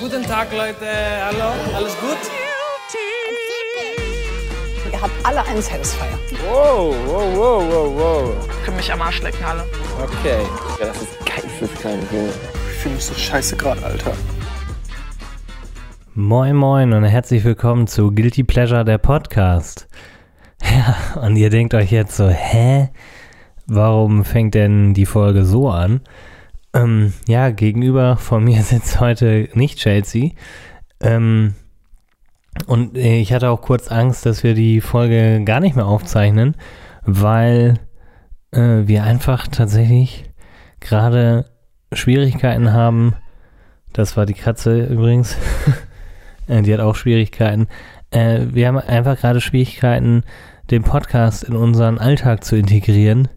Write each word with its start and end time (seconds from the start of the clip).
Guten 0.00 0.22
Tag, 0.22 0.50
Leute. 0.52 0.86
Hallo, 1.26 1.52
alles 1.76 1.94
gut? 2.00 2.16
Ihr 4.90 5.02
habt 5.02 5.12
alle 5.26 5.44
einen 5.44 5.60
Satisfier. 5.60 6.18
Wow, 6.48 6.94
wow, 7.04 7.36
wow, 7.36 7.62
wow, 7.68 7.94
wow. 7.94 8.48
Können 8.64 8.78
mich 8.78 8.90
am 8.90 9.02
Arsch 9.02 9.20
lecken 9.20 9.44
alle. 9.44 9.62
Okay. 10.02 10.40
Ja, 10.80 10.86
das 10.86 11.02
ist 11.02 11.26
geisteskrank, 11.26 12.00
Junge. 12.10 12.30
Ich 12.70 12.76
fühle 12.78 12.94
mich 12.94 13.04
so 13.04 13.12
scheiße 13.12 13.58
gerade, 13.58 13.84
Alter. 13.84 14.12
Moin 16.14 16.56
Moin 16.56 16.94
und 16.94 17.04
herzlich 17.04 17.44
willkommen 17.44 17.86
zu 17.86 18.10
Guilty 18.10 18.42
Pleasure, 18.42 18.86
der 18.86 18.98
Podcast. 18.98 19.86
Ja, 20.62 21.20
und 21.20 21.36
ihr 21.36 21.50
denkt 21.50 21.74
euch 21.74 21.90
jetzt 21.90 22.16
so, 22.16 22.28
hä? 22.28 22.88
Warum 23.66 24.24
fängt 24.24 24.54
denn 24.54 24.94
die 24.94 25.06
Folge 25.06 25.44
so 25.44 25.68
an? 25.68 26.00
Ähm, 26.72 27.12
ja, 27.26 27.50
gegenüber 27.50 28.16
von 28.16 28.44
mir 28.44 28.62
sitzt 28.62 29.00
heute 29.00 29.48
nicht 29.54 29.78
Chelsea. 29.78 30.30
Ähm, 31.00 31.54
und 32.66 32.96
ich 32.96 33.32
hatte 33.32 33.50
auch 33.50 33.62
kurz 33.62 33.88
Angst, 33.88 34.26
dass 34.26 34.42
wir 34.42 34.54
die 34.54 34.80
Folge 34.80 35.42
gar 35.44 35.60
nicht 35.60 35.76
mehr 35.76 35.86
aufzeichnen, 35.86 36.56
weil 37.04 37.78
äh, 38.52 38.82
wir 38.86 39.04
einfach 39.04 39.46
tatsächlich 39.48 40.24
gerade 40.80 41.46
Schwierigkeiten 41.92 42.72
haben. 42.72 43.14
Das 43.92 44.16
war 44.16 44.26
die 44.26 44.34
Katze 44.34 44.84
übrigens. 44.84 45.36
Äh, 46.46 46.62
die 46.62 46.74
hat 46.74 46.80
auch 46.80 46.96
Schwierigkeiten. 46.96 47.68
Äh, 48.10 48.46
wir 48.50 48.66
haben 48.66 48.78
einfach 48.78 49.16
gerade 49.16 49.40
Schwierigkeiten, 49.40 50.24
den 50.72 50.82
Podcast 50.82 51.44
in 51.44 51.54
unseren 51.54 51.98
Alltag 51.98 52.42
zu 52.42 52.56
integrieren. 52.56 53.28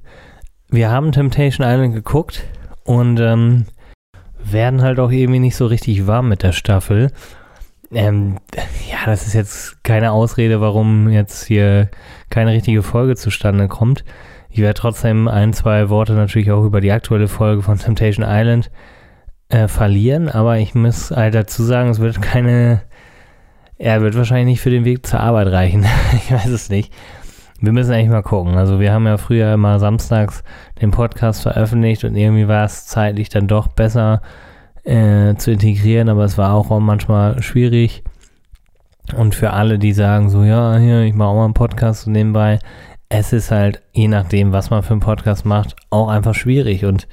Wir 0.70 0.90
haben 0.90 1.12
Temptation 1.12 1.68
Island 1.68 1.94
geguckt 1.94 2.44
und 2.84 3.20
ähm, 3.20 3.66
werden 4.44 4.82
halt 4.82 5.00
auch 5.00 5.12
irgendwie 5.12 5.40
nicht 5.40 5.56
so 5.56 5.66
richtig 5.66 6.08
warm 6.08 6.30
mit 6.30 6.44
der 6.44 6.52
Staffel. 6.52 7.12
Ähm, 7.92 8.40
ja, 8.90 8.98
das 9.06 9.28
ist 9.28 9.34
jetzt 9.34 9.84
keine 9.84 10.12
Ausrede, 10.12 10.62
warum 10.62 11.10
jetzt 11.10 11.46
hier 11.46 11.90
keine 12.30 12.52
richtige 12.52 12.84
Folge 12.84 13.16
zustande 13.16 13.68
kommt. 13.68 14.04
Ich 14.50 14.60
werde 14.60 14.80
trotzdem 14.80 15.28
ein, 15.28 15.54
zwei 15.54 15.90
Worte 15.90 16.14
natürlich 16.14 16.52
auch 16.52 16.64
über 16.66 16.82
die 16.82 16.92
aktuelle 16.92 17.28
Folge 17.28 17.62
von 17.62 17.80
Temptation 17.80 18.26
Island 18.28 18.72
äh, 19.50 19.68
verlieren, 19.68 20.30
aber 20.30 20.58
ich 20.58 20.76
muss 20.76 21.12
halt 21.12 21.36
dazu 21.36 21.64
sagen, 21.64 21.90
es 21.90 22.00
wird 22.00 22.22
keine 22.22 22.84
er 23.78 24.02
wird 24.02 24.16
wahrscheinlich 24.16 24.46
nicht 24.46 24.62
für 24.62 24.70
den 24.70 24.86
Weg 24.86 25.06
zur 25.06 25.20
Arbeit 25.20 25.48
reichen. 25.48 25.86
ich 26.14 26.32
weiß 26.32 26.48
es 26.48 26.70
nicht. 26.70 26.94
Wir 27.60 27.72
müssen 27.72 27.94
eigentlich 27.94 28.10
mal 28.10 28.24
gucken. 28.24 28.56
Also 28.56 28.80
wir 28.80 28.92
haben 28.92 29.06
ja 29.06 29.18
früher 29.18 29.54
immer 29.54 29.80
samstags 29.80 30.44
den 30.82 30.92
Podcast 30.92 31.42
veröffentlicht 31.42 32.04
und 32.04 32.16
irgendwie 32.16 32.48
war 32.48 32.66
es 32.66 32.86
zeitlich 32.86 33.30
dann 33.30 33.48
doch 33.48 33.68
besser 33.68 34.22
äh, 34.84 35.36
zu 35.36 35.52
integrieren, 35.52 36.10
aber 36.10 36.24
es 36.24 36.38
war 36.38 36.54
auch 36.54 36.78
manchmal 36.80 37.42
schwierig. 37.42 38.04
Und 39.16 39.36
für 39.36 39.52
alle, 39.52 39.80
die 39.80 39.94
sagen 39.94 40.30
so, 40.30 40.44
ja, 40.44 40.78
hier, 40.78 41.02
ich 41.02 41.14
mache 41.14 41.30
auch 41.30 41.36
mal 41.36 41.46
einen 41.46 41.54
Podcast 41.54 42.08
und 42.08 42.14
nebenbei, 42.14 42.60
es 43.10 43.34
ist 43.34 43.52
halt, 43.52 43.84
je 43.92 44.08
nachdem, 44.08 44.54
was 44.54 44.70
man 44.70 44.82
für 44.82 44.92
einen 44.92 45.00
Podcast 45.00 45.46
macht, 45.46 45.76
auch 45.90 46.08
einfach 46.08 46.34
schwierig. 46.34 46.86
Und 46.86 47.08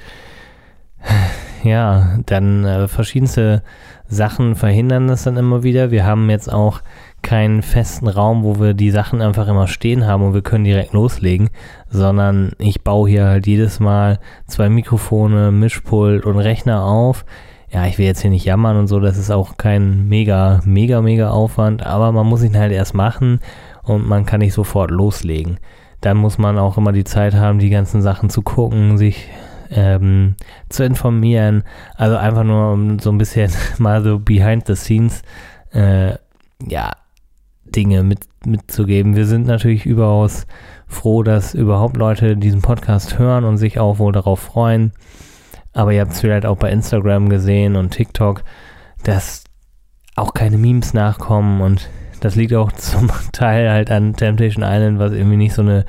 ja, 1.62 2.18
dann 2.26 2.64
äh, 2.64 2.88
verschiedenste 2.88 3.62
Sachen 4.08 4.56
verhindern 4.56 5.08
das 5.08 5.24
dann 5.24 5.36
immer 5.36 5.62
wieder. 5.62 5.90
Wir 5.90 6.06
haben 6.06 6.30
jetzt 6.30 6.52
auch 6.52 6.80
keinen 7.22 7.62
festen 7.62 8.08
Raum, 8.08 8.44
wo 8.44 8.58
wir 8.58 8.74
die 8.74 8.90
Sachen 8.90 9.20
einfach 9.20 9.48
immer 9.48 9.68
stehen 9.68 10.06
haben 10.06 10.22
und 10.22 10.34
wir 10.34 10.42
können 10.42 10.64
direkt 10.64 10.92
loslegen, 10.92 11.50
sondern 11.88 12.52
ich 12.58 12.82
baue 12.82 13.08
hier 13.08 13.26
halt 13.26 13.46
jedes 13.46 13.80
Mal 13.80 14.18
zwei 14.46 14.68
Mikrofone, 14.68 15.50
Mischpult 15.50 16.24
und 16.24 16.38
Rechner 16.38 16.84
auf. 16.84 17.24
Ja, 17.70 17.86
ich 17.86 17.98
will 17.98 18.06
jetzt 18.06 18.20
hier 18.20 18.30
nicht 18.30 18.44
jammern 18.44 18.76
und 18.76 18.88
so, 18.88 18.98
das 18.98 19.16
ist 19.16 19.30
auch 19.30 19.56
kein 19.56 20.08
mega, 20.08 20.60
mega, 20.64 21.02
mega 21.02 21.30
Aufwand, 21.30 21.86
aber 21.86 22.10
man 22.10 22.26
muss 22.26 22.42
ihn 22.42 22.58
halt 22.58 22.72
erst 22.72 22.94
machen 22.94 23.40
und 23.82 24.08
man 24.08 24.26
kann 24.26 24.40
nicht 24.40 24.54
sofort 24.54 24.90
loslegen. 24.90 25.58
Dann 26.00 26.16
muss 26.16 26.38
man 26.38 26.58
auch 26.58 26.78
immer 26.78 26.92
die 26.92 27.04
Zeit 27.04 27.34
haben, 27.34 27.58
die 27.58 27.70
ganzen 27.70 28.02
Sachen 28.02 28.30
zu 28.30 28.42
gucken, 28.42 28.98
sich 28.98 29.28
ähm, 29.70 30.34
zu 30.68 30.84
informieren. 30.84 31.62
Also 31.96 32.16
einfach 32.16 32.44
nur 32.44 32.98
so 33.00 33.10
ein 33.10 33.18
bisschen 33.18 33.50
mal 33.78 34.02
so 34.02 34.18
behind 34.18 34.66
the 34.66 34.74
scenes, 34.74 35.22
äh, 35.72 36.14
ja, 36.66 36.90
Dinge 37.70 38.02
mit, 38.02 38.20
mitzugeben. 38.44 39.16
Wir 39.16 39.26
sind 39.26 39.46
natürlich 39.46 39.86
überaus 39.86 40.46
froh, 40.86 41.22
dass 41.22 41.54
überhaupt 41.54 41.96
Leute 41.96 42.36
diesen 42.36 42.62
Podcast 42.62 43.18
hören 43.18 43.44
und 43.44 43.58
sich 43.58 43.78
auch 43.78 43.98
wohl 43.98 44.12
darauf 44.12 44.40
freuen. 44.40 44.92
Aber 45.72 45.92
ihr 45.92 46.00
habt 46.00 46.12
es 46.12 46.20
vielleicht 46.20 46.46
auch 46.46 46.56
bei 46.56 46.70
Instagram 46.70 47.28
gesehen 47.28 47.76
und 47.76 47.90
TikTok, 47.90 48.42
dass 49.04 49.44
auch 50.16 50.34
keine 50.34 50.58
Memes 50.58 50.94
nachkommen 50.94 51.60
und 51.60 51.88
das 52.20 52.34
liegt 52.34 52.52
auch 52.54 52.72
zum 52.72 53.10
Teil 53.32 53.70
halt 53.70 53.90
an 53.90 54.14
Temptation 54.14 54.64
Island, 54.66 54.98
was 54.98 55.12
irgendwie 55.12 55.36
nicht 55.36 55.54
so 55.54 55.62
eine 55.62 55.84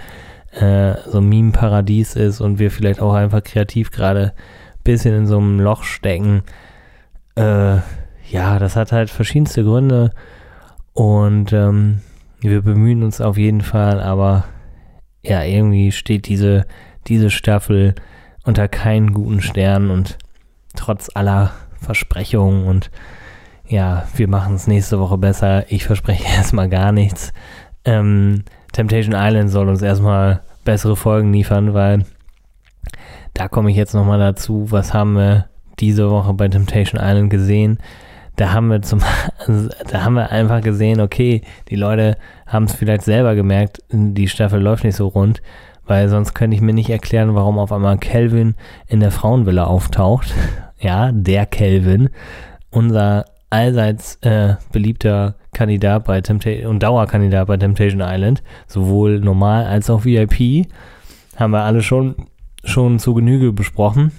äh, 0.52 0.96
so 1.10 1.20
ein 1.20 1.30
Meme-Paradies 1.30 2.16
ist 2.16 2.42
und 2.42 2.60
wir 2.60 2.72
vielleicht 2.72 3.02
auch 3.02 3.14
einfach 3.14 3.44
kreativ 3.44 3.92
gerade 3.92 4.34
ein 4.34 4.84
bisschen 4.84 5.16
in 5.16 5.28
so 5.28 5.38
einem 5.38 5.60
Loch 5.60 5.84
stecken. 5.84 6.44
Äh, 7.36 7.78
ja, 8.30 8.60
das 8.60 8.76
hat 8.76 8.92
halt 8.92 9.10
verschiedenste 9.10 9.64
Gründe 9.64 10.12
und 10.94 11.54
ähm, 11.54 12.02
wir 12.42 12.62
bemühen 12.62 13.04
uns 13.04 13.22
auf 13.22 13.38
jeden 13.38 13.62
Fall, 13.62 14.02
aber 14.02 14.46
ja, 15.24 15.44
irgendwie 15.44 15.92
steht 15.92 16.28
diese, 16.28 16.66
diese 17.08 17.30
Staffel 17.30 17.96
unter 18.44 18.68
keinen 18.68 19.14
guten 19.14 19.42
Sternen 19.42 19.92
und 19.92 20.18
trotz 20.76 21.10
aller 21.14 21.52
Versprechungen 21.80 22.66
und 22.66 22.92
ja, 23.68 24.08
wir 24.16 24.28
machen 24.28 24.56
es 24.56 24.68
nächste 24.68 25.00
Woche 25.00 25.18
besser. 25.18 25.72
Ich 25.72 25.86
verspreche 25.86 26.26
erstmal 26.36 26.70
gar 26.70 26.92
nichts. 26.92 27.32
Ähm, 27.86 28.44
Temptation 28.74 29.16
Island 29.16 29.50
soll 29.50 29.70
uns 29.70 29.82
erstmal 29.82 30.42
bessere 30.66 30.96
Folgen 30.96 31.32
liefern, 31.34 31.74
weil 31.74 32.06
da 33.34 33.48
komme 33.48 33.72
ich 33.72 33.78
jetzt 33.78 33.94
nochmal 33.94 34.20
dazu, 34.20 34.68
was 34.70 34.94
haben 34.94 35.14
wir 35.14 35.48
diese 35.80 36.10
Woche 36.10 36.34
bei 36.34 36.48
Temptation 36.48 37.02
Island 37.02 37.30
gesehen. 37.30 37.80
Da 38.36 38.54
haben 38.54 38.68
wir 38.68 38.82
zum, 38.82 39.02
da 39.90 40.04
haben 40.04 40.16
wir 40.16 40.32
einfach 40.32 40.62
gesehen, 40.62 41.02
okay, 41.02 41.42
die 41.70 41.76
Leute 41.76 42.18
haben 42.48 42.66
es 42.66 42.74
vielleicht 42.74 43.04
selber 43.04 43.36
gemerkt, 43.36 43.80
die 43.92 44.28
Staffel 44.28 44.62
läuft 44.62 44.84
nicht 44.84 44.96
so 44.96 45.08
rund, 45.08 45.42
weil 45.86 46.10
sonst 46.10 46.34
könnte 46.34 46.56
ich 46.56 46.62
mir 46.62 46.74
nicht 46.74 46.90
erklären, 46.90 47.36
warum 47.36 47.60
auf 47.60 47.72
einmal 47.72 47.98
Kelvin 47.98 48.56
in 48.88 49.00
der 49.00 49.12
Frauenvilla 49.12 49.66
auftaucht. 49.66 50.34
Ja, 50.84 51.12
der 51.12 51.46
Kelvin, 51.46 52.10
unser 52.72 53.26
allseits 53.52 54.16
äh, 54.24 54.56
beliebter 54.72 55.36
Kandidat 55.54 56.06
bei 56.06 56.22
Temptation 56.22 56.72
und 56.72 56.82
Dauerkandidat 56.82 57.48
bei 57.48 57.58
Temptation 57.58 58.02
Island, 58.02 58.42
sowohl 58.66 59.20
normal 59.20 59.66
als 59.66 59.92
auch 59.92 60.06
VIP, 60.06 60.66
haben 61.36 61.52
wir 61.52 61.62
alle 61.64 61.84
schon, 61.84 62.16
schon 62.64 62.98
zu 62.98 63.14
Genüge 63.14 63.52
besprochen, 63.52 64.12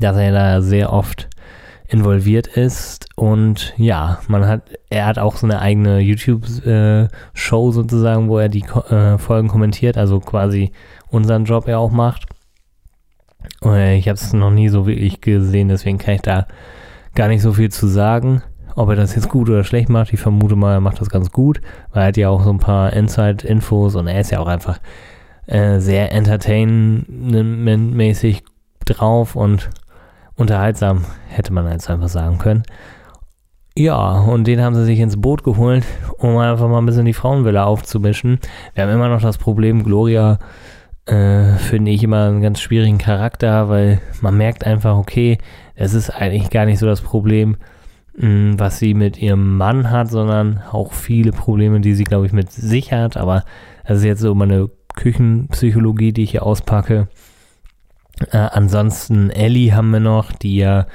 dass 0.00 0.16
er 0.16 0.32
da 0.32 0.60
sehr 0.60 0.92
oft 0.92 1.28
involviert 1.88 2.46
ist 2.46 3.08
und 3.16 3.74
ja, 3.78 4.20
man 4.28 4.46
hat, 4.46 4.62
er 4.90 5.06
hat 5.06 5.18
auch 5.18 5.36
so 5.36 5.46
eine 5.46 5.60
eigene 5.60 6.00
YouTube-Show 6.00 7.68
äh, 7.68 7.72
sozusagen, 7.72 8.28
wo 8.28 8.38
er 8.38 8.50
die 8.50 8.62
äh, 8.62 9.16
Folgen 9.16 9.48
kommentiert, 9.48 9.96
also 9.96 10.20
quasi 10.20 10.72
unseren 11.08 11.46
Job 11.46 11.66
er 11.66 11.78
auch 11.78 11.90
macht. 11.90 12.26
Äh, 13.64 13.96
ich 13.96 14.06
habe 14.08 14.16
es 14.16 14.34
noch 14.34 14.50
nie 14.50 14.68
so 14.68 14.86
wirklich 14.86 15.22
gesehen, 15.22 15.68
deswegen 15.68 15.98
kann 15.98 16.14
ich 16.14 16.22
da 16.22 16.46
gar 17.14 17.28
nicht 17.28 17.42
so 17.42 17.54
viel 17.54 17.70
zu 17.70 17.86
sagen. 17.86 18.42
Ob 18.76 18.90
er 18.90 18.96
das 18.96 19.14
jetzt 19.14 19.30
gut 19.30 19.48
oder 19.48 19.64
schlecht 19.64 19.88
macht, 19.88 20.12
ich 20.12 20.20
vermute 20.20 20.56
mal, 20.56 20.74
er 20.74 20.80
macht 20.80 21.00
das 21.00 21.08
ganz 21.08 21.32
gut, 21.32 21.62
weil 21.92 22.02
er 22.02 22.08
hat 22.08 22.18
ja 22.18 22.28
auch 22.28 22.44
so 22.44 22.50
ein 22.50 22.58
paar 22.58 22.92
Inside-Infos 22.92 23.96
und 23.96 24.06
er 24.06 24.20
ist 24.20 24.30
ja 24.30 24.40
auch 24.40 24.46
einfach 24.46 24.78
äh, 25.46 25.80
sehr 25.80 26.12
entertainment-mäßig 26.12 28.42
drauf 28.84 29.34
und 29.34 29.70
unterhaltsam, 30.38 31.04
hätte 31.28 31.52
man 31.52 31.70
jetzt 31.70 31.90
einfach 31.90 32.08
sagen 32.08 32.38
können. 32.38 32.62
Ja, 33.76 34.20
und 34.20 34.46
den 34.46 34.60
haben 34.60 34.74
sie 34.74 34.84
sich 34.84 34.98
ins 34.98 35.20
Boot 35.20 35.44
geholt, 35.44 35.84
um 36.18 36.36
einfach 36.38 36.68
mal 36.68 36.78
ein 36.78 36.86
bisschen 36.86 37.04
die 37.04 37.12
Frauenwelle 37.12 37.64
aufzumischen. 37.64 38.40
Wir 38.74 38.84
haben 38.84 38.92
immer 38.92 39.08
noch 39.08 39.20
das 39.20 39.38
Problem, 39.38 39.84
Gloria 39.84 40.38
äh, 41.08 41.54
finde 41.56 41.90
ich 41.90 42.02
immer 42.02 42.26
einen 42.26 42.42
ganz 42.42 42.60
schwierigen 42.60 42.98
Charakter, 42.98 43.68
weil 43.68 44.00
man 44.20 44.36
merkt 44.36 44.64
einfach, 44.64 44.96
okay, 44.96 45.38
es 45.74 45.94
ist 45.94 46.10
eigentlich 46.10 46.50
gar 46.50 46.66
nicht 46.66 46.78
so 46.78 46.86
das 46.86 47.00
Problem, 47.00 47.56
mh, 48.16 48.54
was 48.58 48.78
sie 48.78 48.94
mit 48.94 49.16
ihrem 49.18 49.56
Mann 49.56 49.90
hat, 49.90 50.10
sondern 50.10 50.60
auch 50.70 50.92
viele 50.92 51.32
Probleme, 51.32 51.80
die 51.80 51.94
sie, 51.94 52.04
glaube 52.04 52.26
ich, 52.26 52.32
mit 52.32 52.50
sich 52.50 52.92
hat. 52.92 53.16
Aber 53.16 53.44
das 53.86 53.98
ist 53.98 54.04
jetzt 54.04 54.20
so 54.20 54.34
meine 54.34 54.70
Küchenpsychologie, 54.96 56.12
die 56.12 56.24
ich 56.24 56.32
hier 56.32 56.44
auspacke. 56.44 57.08
Äh, 58.32 58.36
ansonsten 58.36 59.30
Ellie 59.30 59.74
haben 59.74 59.90
wir 59.90 60.00
noch, 60.00 60.32
die 60.32 60.56
ja 60.56 60.86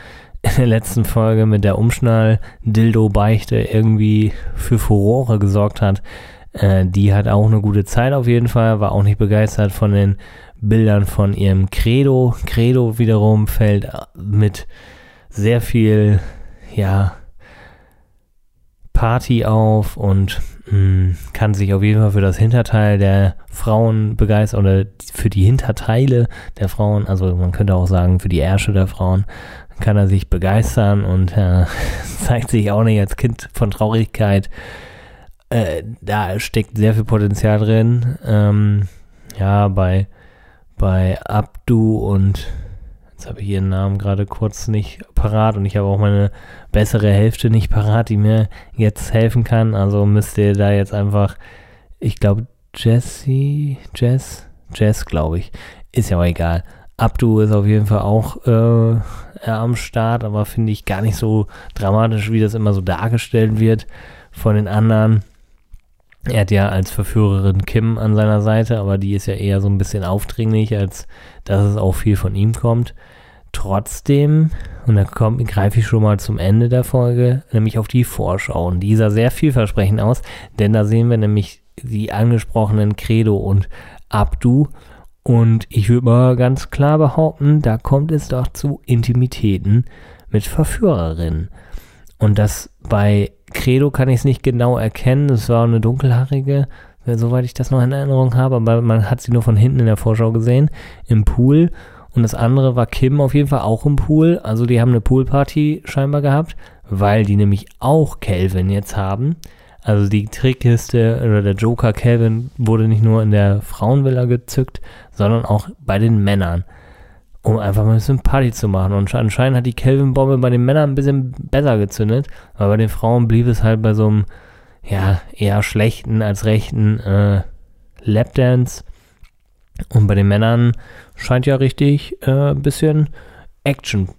in 0.41 0.51
der 0.57 0.67
letzten 0.67 1.05
Folge 1.05 1.45
mit 1.45 1.63
der 1.63 1.77
Umschnall-Dildo-Beichte 1.77 3.61
irgendwie 3.61 4.33
für 4.55 4.77
Furore 4.77 5.39
gesorgt 5.39 5.81
hat. 5.81 6.03
Äh, 6.51 6.85
die 6.85 7.13
hat 7.13 7.27
auch 7.27 7.47
eine 7.47 7.61
gute 7.61 7.85
Zeit 7.85 8.13
auf 8.13 8.27
jeden 8.27 8.47
Fall, 8.47 8.79
war 8.79 8.91
auch 8.91 9.03
nicht 9.03 9.17
begeistert 9.17 9.71
von 9.71 9.93
den 9.93 10.17
Bildern 10.59 11.05
von 11.05 11.33
ihrem 11.33 11.69
Credo. 11.69 12.35
Credo 12.45 12.99
wiederum 12.99 13.47
fällt 13.47 13.87
mit 14.15 14.67
sehr 15.29 15.61
viel, 15.61 16.19
ja, 16.75 17.15
Party 18.93 19.45
auf 19.45 19.97
und 19.97 20.41
kann 21.33 21.53
sich 21.53 21.73
auf 21.73 21.83
jeden 21.83 21.99
Fall 21.99 22.11
für 22.11 22.21
das 22.21 22.37
Hinterteil 22.37 22.97
der 22.97 23.35
Frauen 23.49 24.15
begeistern 24.15 24.61
oder 24.61 24.85
für 25.13 25.29
die 25.29 25.43
Hinterteile 25.43 26.27
der 26.57 26.69
Frauen, 26.69 27.05
also 27.07 27.35
man 27.35 27.51
könnte 27.51 27.75
auch 27.75 27.87
sagen 27.87 28.19
für 28.19 28.29
die 28.29 28.39
Ärsche 28.39 28.71
der 28.71 28.87
Frauen, 28.87 29.25
kann 29.79 29.97
er 29.97 30.07
sich 30.07 30.29
begeistern 30.29 31.03
und 31.03 31.35
äh, 31.35 31.65
zeigt 32.19 32.49
sich 32.49 32.71
auch 32.71 32.83
nicht 32.83 32.99
als 32.99 33.17
Kind 33.17 33.49
von 33.53 33.71
Traurigkeit. 33.71 34.49
Äh, 35.49 35.83
da 36.01 36.39
steckt 36.39 36.77
sehr 36.77 36.93
viel 36.93 37.03
Potenzial 37.03 37.59
drin. 37.59 38.17
Ähm, 38.25 38.87
ja, 39.37 39.67
bei, 39.67 40.07
bei 40.77 41.19
Abdu 41.25 41.97
und 41.97 42.47
jetzt 43.23 43.29
habe 43.29 43.41
ich 43.41 43.47
ihren 43.47 43.69
Namen 43.69 43.99
gerade 43.99 44.25
kurz 44.25 44.67
nicht 44.67 44.99
parat 45.15 45.55
und 45.55 45.63
ich 45.63 45.77
habe 45.77 45.87
auch 45.87 45.97
meine 45.97 46.29
bessere 46.73 47.09
Hälfte 47.09 47.49
nicht 47.49 47.69
parat, 47.69 48.09
die 48.09 48.17
mir 48.17 48.49
jetzt 48.75 49.13
helfen 49.13 49.45
kann. 49.45 49.75
Also 49.75 50.05
müsst 50.05 50.37
ihr 50.37 50.51
da 50.51 50.73
jetzt 50.73 50.93
einfach, 50.93 51.37
ich 51.99 52.17
glaube, 52.17 52.47
Jesse, 52.75 53.77
Jess, 53.95 54.45
Jess, 54.75 55.05
glaube 55.05 55.39
ich. 55.39 55.53
Ist 55.93 56.09
ja 56.09 56.19
auch 56.19 56.25
egal. 56.25 56.65
Abdu 56.97 57.39
ist 57.39 57.53
auf 57.53 57.65
jeden 57.65 57.85
Fall 57.85 57.99
auch 57.99 58.45
äh, 58.45 59.49
am 59.49 59.77
Start, 59.77 60.25
aber 60.25 60.43
finde 60.43 60.73
ich 60.73 60.83
gar 60.83 61.01
nicht 61.01 61.15
so 61.15 61.47
dramatisch, 61.75 62.29
wie 62.29 62.41
das 62.41 62.55
immer 62.55 62.73
so 62.73 62.81
dargestellt 62.81 63.57
wird 63.57 63.87
von 64.31 64.55
den 64.55 64.67
anderen. 64.67 65.23
Er 66.25 66.41
hat 66.41 66.51
ja 66.51 66.69
als 66.69 66.89
Verführerin 66.89 67.65
Kim 67.65 67.97
an 67.97 68.15
seiner 68.15 68.41
Seite, 68.41 68.79
aber 68.79 68.97
die 68.97 69.13
ist 69.13 69.25
ja 69.25 69.33
eher 69.33 69.59
so 69.59 69.67
ein 69.67 69.77
bisschen 69.77 70.05
aufdringlich, 70.05 70.75
als 70.77 71.07
dass 71.43 71.65
es 71.65 71.77
auch 71.77 71.93
viel 71.93 72.15
von 72.15 72.33
ihm 72.35 72.53
kommt. 72.53 72.95
Trotzdem, 73.51 74.49
und 74.87 74.95
da 74.95 75.03
greife 75.03 75.79
ich 75.79 75.85
schon 75.85 76.01
mal 76.01 76.19
zum 76.19 76.39
Ende 76.39 76.69
der 76.69 76.83
Folge, 76.83 77.43
nämlich 77.51 77.77
auf 77.77 77.87
die 77.87 78.03
Vorschau. 78.03 78.67
Und 78.67 78.79
die 78.79 78.95
sah 78.95 79.09
sehr 79.09 79.31
vielversprechend 79.31 79.99
aus, 80.01 80.21
denn 80.59 80.73
da 80.73 80.85
sehen 80.85 81.09
wir 81.09 81.17
nämlich 81.17 81.61
die 81.81 82.11
angesprochenen 82.11 82.95
Credo 82.95 83.35
und 83.35 83.67
Abdu. 84.09 84.67
Und 85.23 85.65
ich 85.69 85.89
würde 85.89 86.05
mal 86.05 86.35
ganz 86.35 86.71
klar 86.71 86.97
behaupten, 86.97 87.61
da 87.61 87.77
kommt 87.77 88.11
es 88.11 88.29
doch 88.29 88.47
zu 88.47 88.81
Intimitäten 88.85 89.85
mit 90.29 90.45
Verführerinnen. 90.45 91.49
Und 92.23 92.39
das 92.39 92.69
bei 92.87 93.33
Credo 93.51 93.91
kann 93.91 94.07
ich 94.07 94.19
es 94.19 94.23
nicht 94.23 94.43
genau 94.43 94.77
erkennen. 94.77 95.29
Es 95.29 95.49
war 95.49 95.65
eine 95.65 95.81
dunkelhaarige, 95.81 96.69
soweit 97.05 97.43
ich 97.43 97.53
das 97.53 97.69
noch 97.69 97.81
in 97.81 97.91
Erinnerung 97.91 98.35
habe, 98.35 98.55
aber 98.55 98.81
man 98.81 99.09
hat 99.09 99.19
sie 99.19 99.33
nur 99.33 99.41
von 99.41 99.57
hinten 99.57 99.81
in 99.81 99.87
der 99.87 99.97
Vorschau 99.97 100.31
gesehen, 100.31 100.69
im 101.05 101.25
Pool. 101.25 101.69
Und 102.15 102.23
das 102.23 102.33
andere 102.33 102.77
war 102.77 102.85
Kim 102.85 103.19
auf 103.19 103.33
jeden 103.33 103.49
Fall 103.49 103.59
auch 103.59 103.85
im 103.85 103.97
Pool. 103.97 104.39
Also 104.41 104.65
die 104.65 104.79
haben 104.79 104.91
eine 104.91 105.01
Poolparty 105.01 105.81
scheinbar 105.83 106.21
gehabt, 106.21 106.55
weil 106.89 107.25
die 107.25 107.35
nämlich 107.35 107.65
auch 107.79 108.21
Calvin 108.21 108.69
jetzt 108.69 108.95
haben. 108.95 109.35
Also 109.81 110.07
die 110.07 110.27
Trickkiste 110.27 111.19
oder 111.21 111.41
der 111.41 111.55
Joker 111.55 111.91
Calvin 111.91 112.51
wurde 112.57 112.87
nicht 112.87 113.03
nur 113.03 113.21
in 113.21 113.31
der 113.31 113.61
Frauenvilla 113.61 114.23
gezückt, 114.25 114.79
sondern 115.11 115.43
auch 115.43 115.67
bei 115.81 115.99
den 115.99 116.23
Männern. 116.23 116.63
Um 117.43 117.59
einfach 117.59 117.83
mal 117.83 117.91
ein 117.91 117.97
bisschen 117.97 118.19
Party 118.19 118.51
zu 118.51 118.67
machen. 118.67 118.93
Und 118.93 119.13
anscheinend 119.13 119.57
hat 119.57 119.65
die 119.65 119.73
Calvin-Bombe 119.73 120.37
bei 120.37 120.49
den 120.49 120.65
Männern 120.65 120.91
ein 120.91 120.95
bisschen 120.95 121.33
besser 121.37 121.77
gezündet, 121.77 122.27
aber 122.53 122.69
bei 122.69 122.77
den 122.77 122.89
Frauen 122.89 123.27
blieb 123.27 123.47
es 123.47 123.63
halt 123.63 123.81
bei 123.81 123.93
so 123.93 124.07
einem, 124.07 124.25
ja, 124.81 125.21
eher 125.33 125.61
schlechten 125.61 126.21
als 126.21 126.45
rechten 126.45 126.99
äh, 127.01 127.43
Lapdance. 128.01 128.83
Und 129.89 130.07
bei 130.07 130.15
den 130.15 130.27
Männern 130.27 130.71
scheint 131.15 131.45
ja 131.45 131.55
richtig 131.55 132.17
äh, 132.21 132.51
ein 132.51 132.61
bisschen 132.61 133.09
Action 133.63 134.09